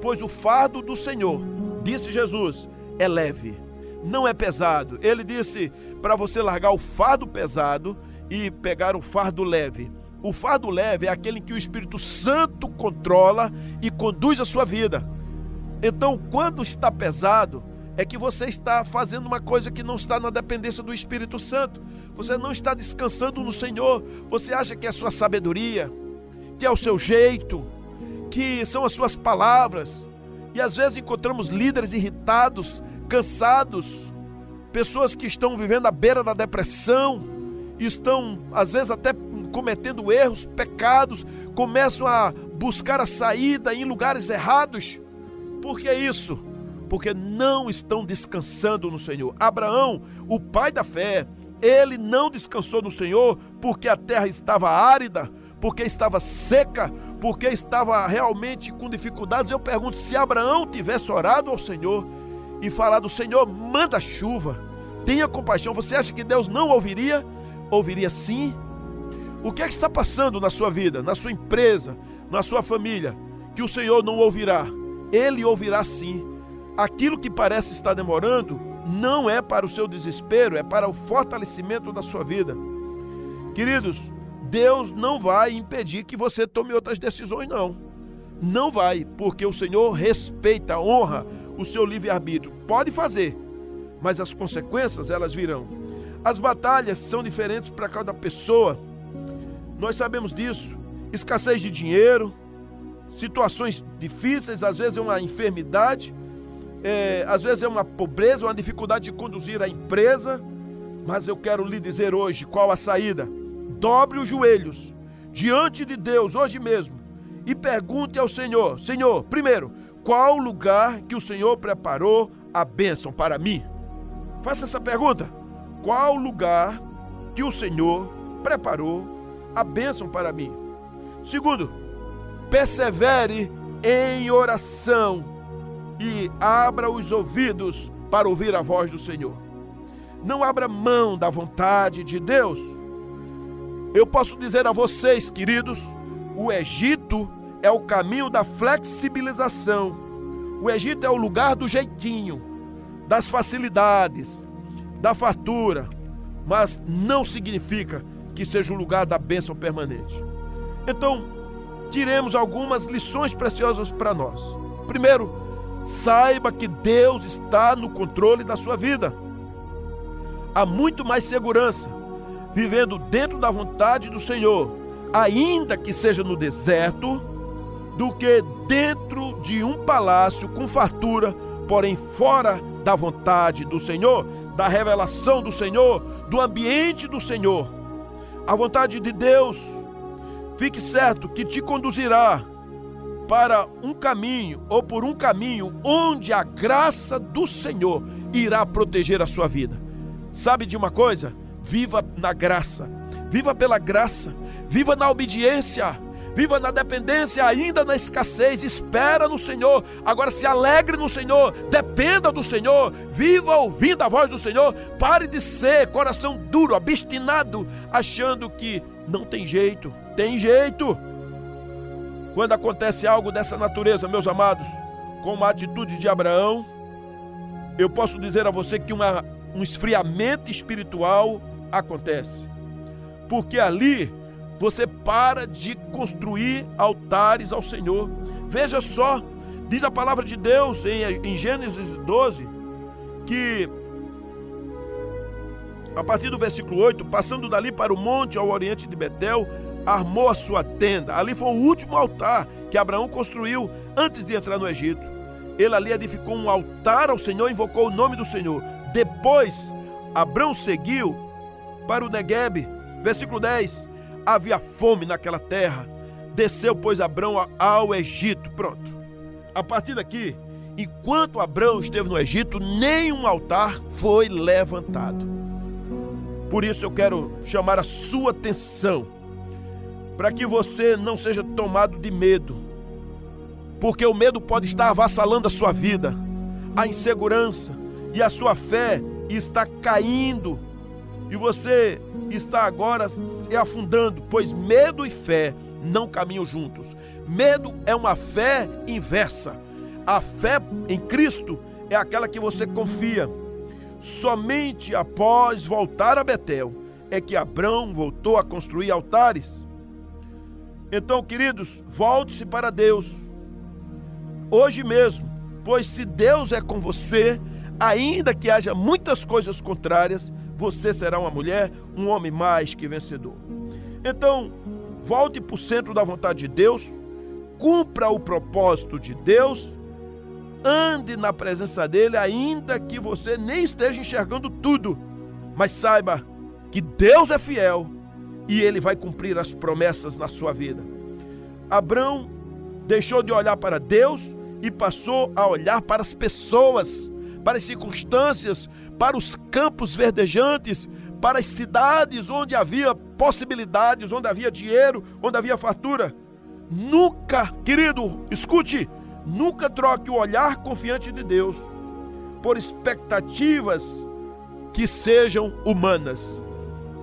Pois 0.00 0.22
o 0.22 0.28
fardo 0.28 0.80
do 0.82 0.96
Senhor, 0.96 1.40
disse 1.82 2.12
Jesus, 2.12 2.68
é 2.98 3.08
leve, 3.08 3.56
não 4.04 4.28
é 4.28 4.34
pesado. 4.34 4.98
Ele 5.02 5.24
disse 5.24 5.72
para 6.02 6.14
você 6.14 6.42
largar 6.42 6.70
o 6.70 6.78
fardo 6.78 7.26
pesado 7.26 7.96
e 8.30 8.50
pegar 8.50 8.94
o 8.94 9.02
fardo 9.02 9.42
leve. 9.42 9.90
O 10.22 10.32
fardo 10.32 10.70
leve 10.70 11.06
é 11.06 11.10
aquele 11.10 11.38
em 11.38 11.42
que 11.42 11.52
o 11.52 11.58
Espírito 11.58 11.98
Santo 11.98 12.68
controla 12.68 13.52
e 13.82 13.90
conduz 13.90 14.40
a 14.40 14.44
sua 14.44 14.64
vida. 14.64 15.06
Então, 15.82 16.18
quando 16.30 16.62
está 16.62 16.90
pesado, 16.90 17.62
é 17.96 18.04
que 18.04 18.18
você 18.18 18.46
está 18.46 18.84
fazendo 18.84 19.26
uma 19.26 19.38
coisa 19.38 19.70
que 19.70 19.82
não 19.82 19.96
está 19.96 20.18
na 20.18 20.30
dependência 20.30 20.82
do 20.82 20.92
Espírito 20.92 21.38
Santo. 21.38 21.82
Você 22.16 22.36
não 22.36 22.50
está 22.50 22.74
descansando 22.74 23.42
no 23.42 23.52
Senhor. 23.52 24.02
Você 24.30 24.52
acha 24.52 24.74
que 24.74 24.86
é 24.86 24.90
a 24.90 24.92
sua 24.92 25.10
sabedoria, 25.10 25.92
que 26.58 26.66
é 26.66 26.70
o 26.70 26.76
seu 26.76 26.98
jeito, 26.98 27.64
que 28.30 28.64
são 28.64 28.84
as 28.84 28.92
suas 28.92 29.14
palavras. 29.16 30.08
E 30.54 30.60
às 30.60 30.74
vezes 30.74 30.96
encontramos 30.96 31.48
líderes 31.48 31.92
irritados, 31.92 32.82
cansados, 33.08 34.12
pessoas 34.72 35.14
que 35.14 35.26
estão 35.26 35.56
vivendo 35.56 35.86
à 35.86 35.90
beira 35.90 36.22
da 36.22 36.34
depressão, 36.34 37.20
estão 37.78 38.38
às 38.52 38.72
vezes 38.72 38.90
até 38.90 39.12
cometendo 39.52 40.10
erros, 40.10 40.46
pecados, 40.46 41.24
começam 41.54 42.06
a 42.06 42.32
buscar 42.32 43.00
a 43.00 43.06
saída 43.06 43.74
em 43.74 43.84
lugares 43.84 44.30
errados. 44.30 45.00
Por 45.62 45.78
que 45.78 45.92
isso? 45.92 46.38
porque 46.88 47.12
não 47.12 47.68
estão 47.68 48.04
descansando 48.04 48.90
no 48.90 48.98
Senhor. 48.98 49.34
Abraão, 49.40 50.02
o 50.28 50.38
pai 50.38 50.70
da 50.70 50.84
fé, 50.84 51.26
ele 51.60 51.98
não 51.98 52.30
descansou 52.30 52.82
no 52.82 52.90
Senhor 52.90 53.36
porque 53.60 53.88
a 53.88 53.96
terra 53.96 54.28
estava 54.28 54.70
árida, 54.70 55.30
porque 55.60 55.82
estava 55.82 56.20
seca, 56.20 56.92
porque 57.20 57.48
estava 57.48 58.06
realmente 58.06 58.72
com 58.72 58.88
dificuldades. 58.88 59.50
Eu 59.50 59.58
pergunto 59.58 59.96
se 59.96 60.16
Abraão 60.16 60.66
tivesse 60.66 61.10
orado 61.10 61.50
ao 61.50 61.58
Senhor 61.58 62.06
e 62.66 62.70
falado: 62.70 63.08
Senhor, 63.08 63.46
manda 63.46 64.00
chuva, 64.00 64.58
tenha 65.04 65.28
compaixão. 65.28 65.74
Você 65.74 65.94
acha 65.94 66.12
que 66.12 66.24
Deus 66.24 66.48
não 66.48 66.68
ouviria? 66.70 67.24
Ouviria 67.70 68.08
sim. 68.08 68.54
O 69.42 69.52
que 69.52 69.62
é 69.62 69.66
que 69.66 69.72
está 69.72 69.90
passando 69.90 70.40
na 70.40 70.48
sua 70.48 70.70
vida, 70.70 71.02
na 71.02 71.14
sua 71.14 71.30
empresa, 71.30 71.96
na 72.30 72.42
sua 72.42 72.62
família, 72.62 73.14
que 73.54 73.62
o 73.62 73.68
Senhor 73.68 74.02
não 74.02 74.16
ouvirá? 74.16 74.66
Ele 75.12 75.44
ouvirá 75.44 75.84
sim 75.84 76.24
aquilo 76.76 77.18
que 77.18 77.30
parece 77.30 77.72
estar 77.72 77.94
demorando, 77.94 78.58
não 78.86 79.28
é 79.28 79.40
para 79.42 79.66
o 79.66 79.68
seu 79.68 79.86
desespero, 79.86 80.56
é 80.56 80.62
para 80.62 80.88
o 80.88 80.92
fortalecimento 80.92 81.92
da 81.92 82.02
sua 82.02 82.24
vida. 82.24 82.56
Queridos, 83.54 84.10
Deus 84.50 84.90
não 84.90 85.20
vai 85.20 85.52
impedir 85.52 86.04
que 86.04 86.16
você 86.16 86.46
tome 86.46 86.72
outras 86.72 86.98
decisões, 86.98 87.46
não. 87.46 87.76
Não 88.42 88.72
vai, 88.72 89.04
porque 89.04 89.46
o 89.46 89.52
Senhor 89.52 89.92
respeita, 89.92 90.78
honra 90.78 91.24
o 91.56 91.64
seu 91.64 91.84
livre-arbítrio. 91.84 92.52
Pode 92.66 92.90
fazer, 92.90 93.36
mas 94.00 94.20
as 94.20 94.32
consequências 94.34 95.10
elas 95.10 95.34
virão. 95.34 95.66
As 96.24 96.38
batalhas 96.38 96.98
são 96.98 97.22
diferentes 97.22 97.70
para 97.70 97.88
cada 97.88 98.14
pessoa. 98.14 98.78
Nós 99.78 99.96
sabemos 99.96 100.32
disso. 100.32 100.74
Escassez 101.12 101.60
de 101.60 101.70
dinheiro, 101.70 102.34
situações 103.10 103.84
difíceis, 103.98 104.64
às 104.64 104.78
vezes 104.78 104.96
é 104.96 105.00
uma 105.00 105.20
enfermidade, 105.20 106.14
é, 106.82 107.24
às 107.28 107.42
vezes 107.42 107.62
é 107.62 107.68
uma 107.68 107.84
pobreza, 107.84 108.46
uma 108.46 108.54
dificuldade 108.54 109.04
de 109.04 109.12
conduzir 109.12 109.62
a 109.62 109.68
empresa. 109.68 110.40
Mas 111.06 111.28
eu 111.28 111.36
quero 111.36 111.64
lhe 111.64 111.78
dizer 111.78 112.14
hoje 112.14 112.44
qual 112.46 112.70
a 112.70 112.76
saída. 112.76 113.28
Dobre 113.78 114.18
os 114.18 114.28
joelhos 114.28 114.94
diante 115.30 115.84
de 115.84 115.96
Deus 115.96 116.34
hoje 116.34 116.58
mesmo 116.58 116.98
e 117.46 117.54
pergunte 117.54 118.18
ao 118.18 118.28
Senhor: 118.28 118.80
Senhor, 118.80 119.24
primeiro, 119.24 119.70
qual 120.04 120.36
lugar 120.36 121.00
que 121.00 121.16
o 121.16 121.20
Senhor 121.20 121.56
preparou 121.56 122.30
a 122.52 122.62
bênção 122.62 123.10
para 123.10 123.38
mim? 123.38 123.64
Faça 124.42 124.64
essa 124.64 124.78
pergunta. 124.78 125.32
Qual 125.82 126.14
lugar 126.16 126.80
que 127.34 127.42
o 127.42 127.50
Senhor 127.50 128.06
preparou 128.42 129.08
a 129.56 129.64
bênção 129.64 130.06
para 130.06 130.30
mim? 130.30 130.52
Segundo, 131.22 131.72
persevere 132.50 133.50
em 133.82 134.30
oração 134.30 135.24
e 135.98 136.30
abra 136.38 136.90
os 136.90 137.10
ouvidos 137.10 137.90
para 138.10 138.28
ouvir 138.28 138.54
a 138.54 138.60
voz 138.60 138.90
do 138.90 138.98
Senhor. 138.98 139.34
Não 140.22 140.44
abra 140.44 140.68
mão 140.68 141.16
da 141.16 141.30
vontade 141.30 142.04
de 142.04 142.20
Deus. 142.20 142.60
Eu 143.94 144.06
posso 144.06 144.36
dizer 144.36 144.66
a 144.66 144.72
vocês, 144.72 145.30
queridos, 145.30 145.94
o 146.36 146.52
Egito 146.52 147.30
é 147.64 147.70
o 147.70 147.80
caminho 147.80 148.28
da 148.28 148.44
flexibilização. 148.44 149.96
O 150.60 150.70
Egito 150.70 151.06
é 151.06 151.08
o 151.08 151.16
lugar 151.16 151.56
do 151.56 151.66
jeitinho, 151.66 152.42
das 153.08 153.30
facilidades, 153.30 154.46
da 155.00 155.14
fartura, 155.14 155.88
mas 156.46 156.78
não 156.86 157.24
significa 157.24 158.04
que 158.34 158.44
seja 158.44 158.74
o 158.74 158.76
lugar 158.76 159.06
da 159.06 159.16
bênção 159.16 159.56
permanente. 159.56 160.14
Então, 160.86 161.24
tiremos 161.90 162.34
algumas 162.34 162.84
lições 162.84 163.34
preciosas 163.34 163.90
para 163.90 164.12
nós. 164.12 164.42
Primeiro, 164.86 165.32
saiba 165.84 166.52
que 166.52 166.68
Deus 166.68 167.24
está 167.24 167.74
no 167.74 167.88
controle 167.88 168.44
da 168.44 168.56
sua 168.56 168.76
vida. 168.76 169.14
Há 170.54 170.66
muito 170.66 171.02
mais 171.02 171.24
segurança 171.24 171.88
vivendo 172.54 172.98
dentro 172.98 173.38
da 173.38 173.50
vontade 173.50 174.10
do 174.10 174.20
Senhor, 174.20 174.70
ainda 175.14 175.78
que 175.78 175.94
seja 175.94 176.22
no 176.22 176.36
deserto 176.36 177.33
do 177.96 178.12
que 178.12 178.42
dentro 178.66 179.40
de 179.40 179.62
um 179.62 179.84
palácio 179.84 180.48
com 180.48 180.66
fartura, 180.66 181.32
porém 181.68 181.96
fora 182.16 182.60
da 182.84 182.94
vontade 182.94 183.64
do 183.64 183.78
Senhor, 183.78 184.24
da 184.56 184.68
revelação 184.68 185.42
do 185.42 185.52
Senhor, 185.52 186.00
do 186.28 186.40
ambiente 186.40 187.06
do 187.06 187.20
Senhor. 187.20 187.68
A 188.46 188.54
vontade 188.54 189.00
de 189.00 189.12
Deus, 189.12 189.58
fique 190.58 190.80
certo 190.80 191.28
que 191.28 191.44
te 191.44 191.60
conduzirá 191.60 192.44
para 193.28 193.66
um 193.82 193.94
caminho 193.94 194.62
ou 194.68 194.82
por 194.82 195.04
um 195.04 195.14
caminho 195.14 195.80
onde 195.82 196.32
a 196.32 196.42
graça 196.42 197.18
do 197.18 197.46
Senhor 197.46 198.02
irá 198.32 198.66
proteger 198.66 199.22
a 199.22 199.26
sua 199.26 199.48
vida. 199.48 199.80
Sabe 200.32 200.66
de 200.66 200.76
uma 200.76 200.90
coisa? 200.90 201.32
Viva 201.62 202.04
na 202.18 202.32
graça, 202.32 202.88
viva 203.30 203.54
pela 203.54 203.78
graça, 203.78 204.34
viva 204.68 204.94
na 204.94 205.10
obediência, 205.10 205.98
viva 206.34 206.58
na 206.58 206.70
dependência, 206.70 207.44
ainda 207.44 207.84
na 207.84 207.94
escassez, 207.94 208.62
espera 208.62 209.28
no 209.28 209.38
Senhor, 209.38 209.84
agora 210.04 210.30
se 210.30 210.46
alegre 210.46 210.96
no 210.96 211.08
Senhor, 211.08 211.52
dependa 211.70 212.32
do 212.32 212.42
Senhor, 212.42 212.92
viva 213.12 213.56
ouvindo 213.56 214.02
a 214.02 214.08
voz 214.08 214.28
do 214.28 214.38
Senhor, 214.38 214.74
pare 214.98 215.26
de 215.26 215.40
ser 215.40 215.86
coração 215.88 216.36
duro, 216.36 216.74
obstinado, 216.74 217.66
achando 217.92 218.50
que 218.50 218.82
não 219.06 219.24
tem 219.24 219.46
jeito, 219.46 219.94
tem 220.16 220.38
jeito. 220.38 220.98
Quando 222.34 222.52
acontece 222.52 223.06
algo 223.06 223.30
dessa 223.30 223.56
natureza, 223.56 224.08
meus 224.08 224.26
amados, 224.26 224.66
como 225.22 225.44
a 225.44 225.50
atitude 225.50 225.98
de 225.98 226.08
Abraão, 226.08 226.66
eu 227.78 227.88
posso 227.88 228.18
dizer 228.18 228.44
a 228.46 228.50
você 228.50 228.78
que 228.78 228.92
uma, 228.92 229.24
um 229.54 229.62
esfriamento 229.62 230.50
espiritual 230.50 231.40
acontece, 231.70 232.48
porque 233.28 233.60
ali 233.60 234.12
você 234.64 234.86
para 234.86 235.46
de 235.46 235.74
construir 235.92 236.66
altares 236.78 237.52
ao 237.52 237.60
Senhor. 237.60 238.08
Veja 238.48 238.80
só, 238.80 239.22
diz 239.68 239.84
a 239.84 239.90
palavra 239.90 240.24
de 240.24 240.38
Deus 240.38 240.86
em, 240.86 241.02
em 241.22 241.36
Gênesis 241.36 241.98
12, 241.98 242.48
que 243.26 243.68
a 245.94 246.02
partir 246.02 246.30
do 246.30 246.38
versículo 246.38 246.80
8, 246.80 247.04
passando 247.04 247.46
dali 247.46 247.70
para 247.70 247.92
o 247.92 247.96
monte 247.96 248.38
ao 248.38 248.48
oriente 248.48 248.88
de 248.88 248.96
Betel, 248.96 249.46
armou 249.84 250.30
a 250.30 250.34
sua 250.34 250.64
tenda. 250.64 251.14
Ali 251.14 251.34
foi 251.34 251.48
o 251.48 251.60
último 251.60 251.94
altar 251.94 252.48
que 252.70 252.78
Abraão 252.78 253.06
construiu 253.06 253.70
antes 253.94 254.24
de 254.24 254.34
entrar 254.34 254.56
no 254.56 254.66
Egito. 254.66 255.06
Ele 255.58 255.74
ali 255.74 255.92
edificou 255.92 256.34
um 256.34 256.48
altar 256.48 257.10
ao 257.10 257.18
Senhor, 257.18 257.50
invocou 257.50 257.88
o 257.88 257.90
nome 257.90 258.16
do 258.16 258.24
Senhor. 258.24 258.62
Depois, 258.94 259.70
Abraão 260.14 260.54
seguiu 260.54 261.14
para 261.86 262.02
o 262.02 262.08
Negueb. 262.08 262.66
Versículo 263.02 263.38
10 263.38 263.92
havia 264.24 264.58
fome 264.58 265.06
naquela 265.06 265.38
terra. 265.38 265.88
Desceu, 266.34 266.74
pois, 266.74 267.00
Abrão 267.00 267.36
ao 267.58 267.94
Egito. 267.94 268.50
Pronto. 268.50 268.92
A 269.54 269.62
partir 269.62 269.94
daqui, 269.94 270.36
enquanto 270.76 271.40
Abrão 271.40 271.80
esteve 271.80 272.08
no 272.08 272.18
Egito, 272.18 272.58
nenhum 272.58 273.26
altar 273.26 273.80
foi 273.96 274.28
levantado. 274.28 275.34
Por 276.50 276.64
isso 276.64 276.84
eu 276.84 276.90
quero 276.90 277.32
chamar 277.44 277.78
a 277.78 277.84
sua 277.84 278.30
atenção 278.30 279.06
para 280.16 280.30
que 280.30 280.46
você 280.46 280.96
não 280.96 281.18
seja 281.18 281.42
tomado 281.42 281.98
de 281.98 282.10
medo, 282.10 282.56
porque 283.80 284.06
o 284.06 284.14
medo 284.14 284.40
pode 284.40 284.66
estar 284.66 284.90
avassalando 284.90 285.48
a 285.48 285.50
sua 285.50 285.72
vida, 285.72 286.14
a 286.76 286.86
insegurança 286.86 287.72
e 288.12 288.22
a 288.22 288.30
sua 288.30 288.54
fé 288.54 289.00
está 289.28 289.66
caindo 289.66 290.58
e 291.30 291.36
você 291.36 292.00
está 292.30 292.62
agora 292.62 293.08
se 293.08 293.56
afundando, 293.56 294.22
pois 294.30 294.52
medo 294.52 295.06
e 295.06 295.10
fé 295.10 295.54
não 295.82 296.08
caminham 296.08 296.46
juntos. 296.46 296.96
Medo 297.28 297.74
é 297.86 297.94
uma 297.94 298.16
fé 298.16 298.68
inversa. 298.86 299.56
A 300.06 300.20
fé 300.20 300.58
em 300.88 300.98
Cristo 300.98 301.58
é 301.90 301.96
aquela 301.96 302.28
que 302.28 302.40
você 302.40 302.66
confia. 302.66 303.28
Somente 304.00 304.94
após 304.94 305.64
voltar 305.64 306.18
a 306.18 306.24
Betel 306.24 306.72
é 307.10 307.20
que 307.20 307.36
Abraão 307.36 307.94
voltou 307.94 308.36
a 308.36 308.44
construir 308.44 308.90
altares. 308.90 309.62
Então, 310.92 311.22
queridos, 311.22 311.82
volte-se 311.88 312.44
para 312.44 312.70
Deus. 312.70 313.14
Hoje 314.50 314.84
mesmo, 314.84 315.28
pois 315.64 315.86
se 315.86 316.04
Deus 316.04 316.52
é 316.52 316.60
com 316.60 316.80
você, 316.80 317.40
ainda 317.80 318.34
que 318.34 318.50
haja 318.50 318.74
muitas 318.74 319.24
coisas 319.24 319.60
contrárias, 319.60 320.32
você 320.56 320.92
será 320.94 321.18
uma 321.18 321.30
mulher, 321.30 321.70
um 321.96 322.08
homem 322.08 322.30
mais 322.30 322.74
que 322.74 322.86
vencedor. 322.88 323.34
Então, 324.04 324.52
volte 325.04 325.40
para 325.40 325.54
o 325.54 325.58
centro 325.58 325.92
da 325.94 326.04
vontade 326.04 326.40
de 326.40 326.48
Deus, 326.48 326.98
cumpra 327.58 328.08
o 328.08 328.18
propósito 328.18 328.98
de 328.98 329.14
Deus, 329.14 329.78
ande 330.64 331.16
na 331.16 331.32
presença 331.32 331.86
dele, 331.86 332.16
ainda 332.16 332.78
que 332.78 332.98
você 332.98 333.36
nem 333.36 333.62
esteja 333.64 334.00
enxergando 334.00 334.48
tudo, 334.48 334.98
mas 335.56 335.70
saiba 335.70 336.26
que 336.70 336.80
Deus 336.80 337.30
é 337.30 337.38
fiel 337.38 337.86
e 338.48 338.60
ele 338.60 338.80
vai 338.80 338.96
cumprir 338.96 339.38
as 339.38 339.54
promessas 339.54 340.16
na 340.16 340.28
sua 340.28 340.52
vida. 340.52 340.82
Abraão 341.70 342.30
deixou 342.86 343.22
de 343.22 343.32
olhar 343.32 343.56
para 343.56 343.78
Deus 343.78 344.34
e 344.62 344.70
passou 344.70 345.32
a 345.36 345.46
olhar 345.46 345.80
para 345.82 346.02
as 346.02 346.14
pessoas, 346.14 347.12
para 347.42 347.58
as 347.58 347.64
circunstâncias, 347.64 348.68
para 348.98 349.16
os 349.16 349.36
campos 349.50 349.94
verdejantes, 349.94 350.88
para 351.20 351.38
as 351.38 351.46
cidades 351.46 352.30
onde 352.30 352.54
havia 352.54 352.94
possibilidades, 352.94 354.12
onde 354.12 354.28
havia 354.28 354.50
dinheiro, 354.50 355.02
onde 355.22 355.36
havia 355.36 355.56
fartura. 355.56 356.14
Nunca, 356.70 357.52
querido, 357.64 358.26
escute, 358.30 358.88
nunca 359.24 359.70
troque 359.70 360.10
o 360.10 360.18
olhar 360.18 360.56
confiante 360.56 361.12
de 361.12 361.22
Deus 361.22 361.56
por 362.42 362.56
expectativas 362.56 364.06
que 364.72 364.86
sejam 364.86 365.52
humanas. 365.64 366.42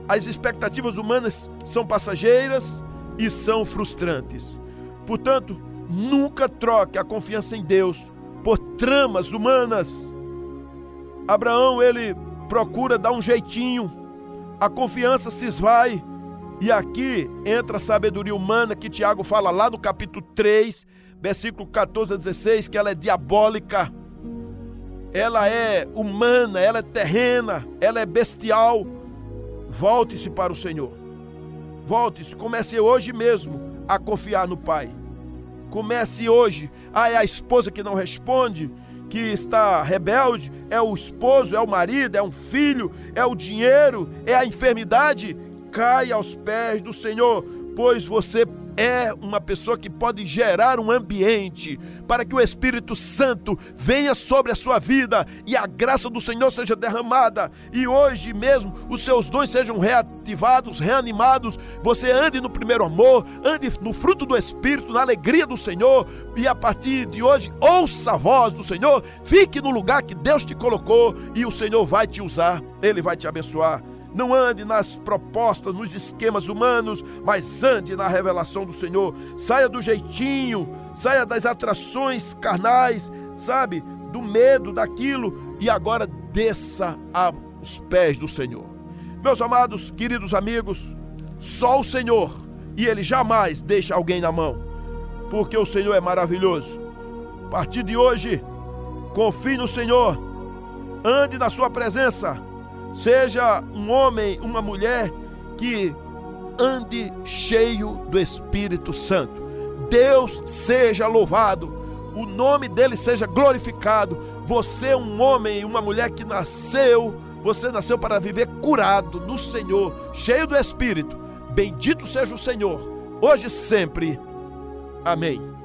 As 0.08 0.28
expectativas 0.28 0.98
humanas 0.98 1.50
são 1.66 1.86
passageiras 1.86 2.84
e 3.18 3.30
são 3.30 3.66
frustrantes. 3.66 4.60
Portanto, 5.06 5.60
nunca 5.90 6.48
troque 6.48 6.98
a 6.98 7.04
confiança 7.04 7.56
em 7.56 7.64
Deus 7.64 8.12
por 8.44 8.58
tramas 8.58 9.32
humanas 9.32 10.11
Abraão, 11.34 11.82
ele 11.82 12.16
procura 12.48 12.98
dar 12.98 13.12
um 13.12 13.22
jeitinho, 13.22 13.92
a 14.60 14.70
confiança 14.70 15.32
se 15.32 15.46
esvai, 15.46 16.04
e 16.60 16.72
aqui 16.72 17.30
entra 17.46 17.78
a 17.78 17.80
sabedoria 17.80 18.36
humana 18.36 18.76
que 18.76 18.90
Tiago 18.90 19.24
fala 19.24 19.50
lá 19.50 19.70
no 19.70 19.80
capítulo 19.80 20.24
3, 20.36 20.86
versículo 21.20 21.66
14 21.68 22.14
a 22.14 22.18
16, 22.18 22.68
que 22.68 22.78
ela 22.78 22.92
é 22.92 22.96
diabólica, 22.96 23.92
ela 25.14 25.48
é 25.48 25.88
humana, 25.94 26.60
ela 26.60 26.80
é 26.80 26.84
terrena, 26.84 27.68
ela 27.82 28.00
é 28.00 28.06
bestial. 28.06 28.86
Volte-se 29.70 30.30
para 30.30 30.54
o 30.54 30.56
Senhor. 30.56 30.92
Volte-se, 31.86 32.36
comece 32.36 32.80
hoje 32.80 33.12
mesmo 33.12 33.60
a 33.88 33.98
confiar 34.00 34.48
no 34.48 34.56
Pai. 34.56 34.90
Comece 35.70 36.30
hoje. 36.30 36.72
Ah, 36.94 37.10
é 37.10 37.18
a 37.18 37.24
esposa 37.24 37.72
que 37.72 37.84
não 37.84 37.94
responde, 37.94 38.70
que 39.12 39.20
está 39.20 39.84
rebelde, 39.84 40.50
é 40.70 40.82
o 40.82 40.94
esposo, 40.94 41.54
é 41.54 41.60
o 41.60 41.68
marido, 41.68 42.16
é 42.16 42.24
um 42.24 42.32
filho, 42.32 42.90
é 43.14 43.26
o 43.26 43.36
dinheiro, 43.36 44.10
é 44.26 44.34
a 44.34 44.46
enfermidade 44.46 45.36
caia 45.70 46.16
aos 46.16 46.34
pés 46.34 46.82
do 46.82 46.94
Senhor, 46.94 47.44
pois 47.76 48.06
você 48.06 48.46
é 48.78 49.14
uma 49.14 49.40
pessoa 49.40 49.78
que 49.78 49.90
pode 49.90 50.26
gerar 50.26 50.80
um 50.80 50.92
ambiente 50.92 51.80
para 52.08 52.26
que 52.26 52.36
o 52.36 52.40
Espírito 52.40 52.96
Santo 52.96 53.58
venha 53.76 54.16
sobre 54.16 54.52
a 54.52 54.56
sua 54.56 54.80
vida 54.80 55.26
e 55.46 55.56
a 55.56 55.66
graça 55.66 56.10
do 56.10 56.22
Senhor 56.22 56.52
seja 56.52 56.76
derramada 56.76 57.52
e 57.74 57.88
hoje 57.88 58.34
mesmo 58.34 58.74
os 58.90 59.04
seus 59.04 59.30
dons 59.30 59.50
sejam 59.50 59.80
reativados, 59.80 60.80
reanimados. 60.80 61.58
Você 61.84 62.12
ande 62.12 62.40
no 62.40 62.50
primeiro 62.50 62.86
amor, 62.86 63.26
ande 63.44 63.72
no 63.82 63.94
fruto 63.94 64.26
do 64.26 64.38
Espírito, 64.38 64.94
na 64.94 65.02
alegria 65.02 65.46
do 65.46 65.58
Senhor 65.58 66.08
e 66.36 66.48
a 66.48 66.56
partir 66.56 67.06
de 67.06 67.22
hoje 67.22 67.52
ouça 67.60 68.14
a 68.14 68.18
voz 68.18 68.54
do 68.54 68.64
Senhor, 68.64 69.04
fique 69.24 69.62
no 69.62 69.72
lugar 69.72 70.04
que 70.04 70.16
Deus 70.16 70.46
te 70.46 70.56
colocou 70.56 71.16
e 71.36 71.46
o 71.46 71.52
Senhor 71.52 71.86
vai 71.86 72.08
te 72.08 72.22
usar, 72.22 72.62
ele 72.82 73.02
vai 73.02 73.16
te 73.16 73.28
abençoar. 73.28 73.91
Não 74.14 74.34
ande 74.34 74.66
nas 74.66 74.98
propostas, 74.98 75.74
nos 75.74 75.94
esquemas 75.94 76.50
humanos, 76.50 77.04
mas 77.24 77.64
ande 77.64 77.96
na 77.96 78.08
revelação 78.08 78.66
do 78.66 78.74
Senhor. 78.74 79.16
Saia 79.38 79.70
do 79.70 79.82
jeitinho, 79.82 80.70
saia 80.94 81.26
das 81.26 81.46
atrações 81.46 82.34
carnais, 82.34 83.12
sabe? 83.36 83.82
Do 84.12 84.22
medo 84.22 84.74
daquilo 84.74 85.56
e 85.60 85.70
agora 85.70 86.08
desça 86.34 86.98
aos 87.14 87.80
pés 87.90 88.18
do 88.18 88.28
Senhor. 88.28 88.66
Meus 89.24 89.42
amados, 89.42 89.92
queridos 89.92 90.34
amigos, 90.34 90.96
só 91.40 91.80
o 91.80 91.84
Senhor 91.84 92.32
e 92.76 92.86
Ele 92.86 93.04
jamais 93.04 93.62
deixa 93.62 93.96
alguém 93.96 94.20
na 94.20 94.32
mão, 94.32 94.58
porque 95.30 95.58
o 95.58 95.66
Senhor 95.66 95.94
é 95.94 96.02
maravilhoso. 96.02 96.80
A 97.46 97.50
partir 97.50 97.84
de 97.84 97.96
hoje, 97.96 98.44
confie 99.14 99.58
no 99.58 99.68
Senhor, 99.68 100.18
ande 101.04 101.38
na 101.38 101.50
Sua 101.50 101.70
presença 101.70 102.51
Seja 102.94 103.64
um 103.74 103.92
homem, 103.92 104.40
uma 104.42 104.62
mulher 104.62 105.12
que 105.58 105.94
ande 106.60 107.12
cheio 107.24 108.06
do 108.10 108.20
Espírito 108.20 108.92
Santo. 108.94 109.42
Deus 109.90 110.42
seja 110.46 111.08
louvado, 111.08 111.82
o 112.16 112.26
nome 112.26 112.68
dele 112.68 112.96
seja 112.96 113.26
glorificado. 113.26 114.18
Você 114.46 114.88
é 114.90 114.98
um 114.98 115.22
homem, 115.22 115.64
uma 115.64 115.82
mulher 115.82 116.12
que 116.12 116.26
nasceu, 116.26 117.16
você 117.42 117.72
nasceu 117.72 117.98
para 117.98 118.20
viver 118.20 118.48
curado 118.62 119.20
no 119.22 119.38
Senhor, 119.38 119.94
cheio 120.14 120.46
do 120.46 120.56
Espírito. 120.56 121.18
Bendito 121.52 122.06
seja 122.06 122.34
o 122.34 122.38
Senhor, 122.38 122.80
hoje 123.22 123.48
e 123.48 123.50
sempre. 123.50 124.20
Amém. 125.04 125.61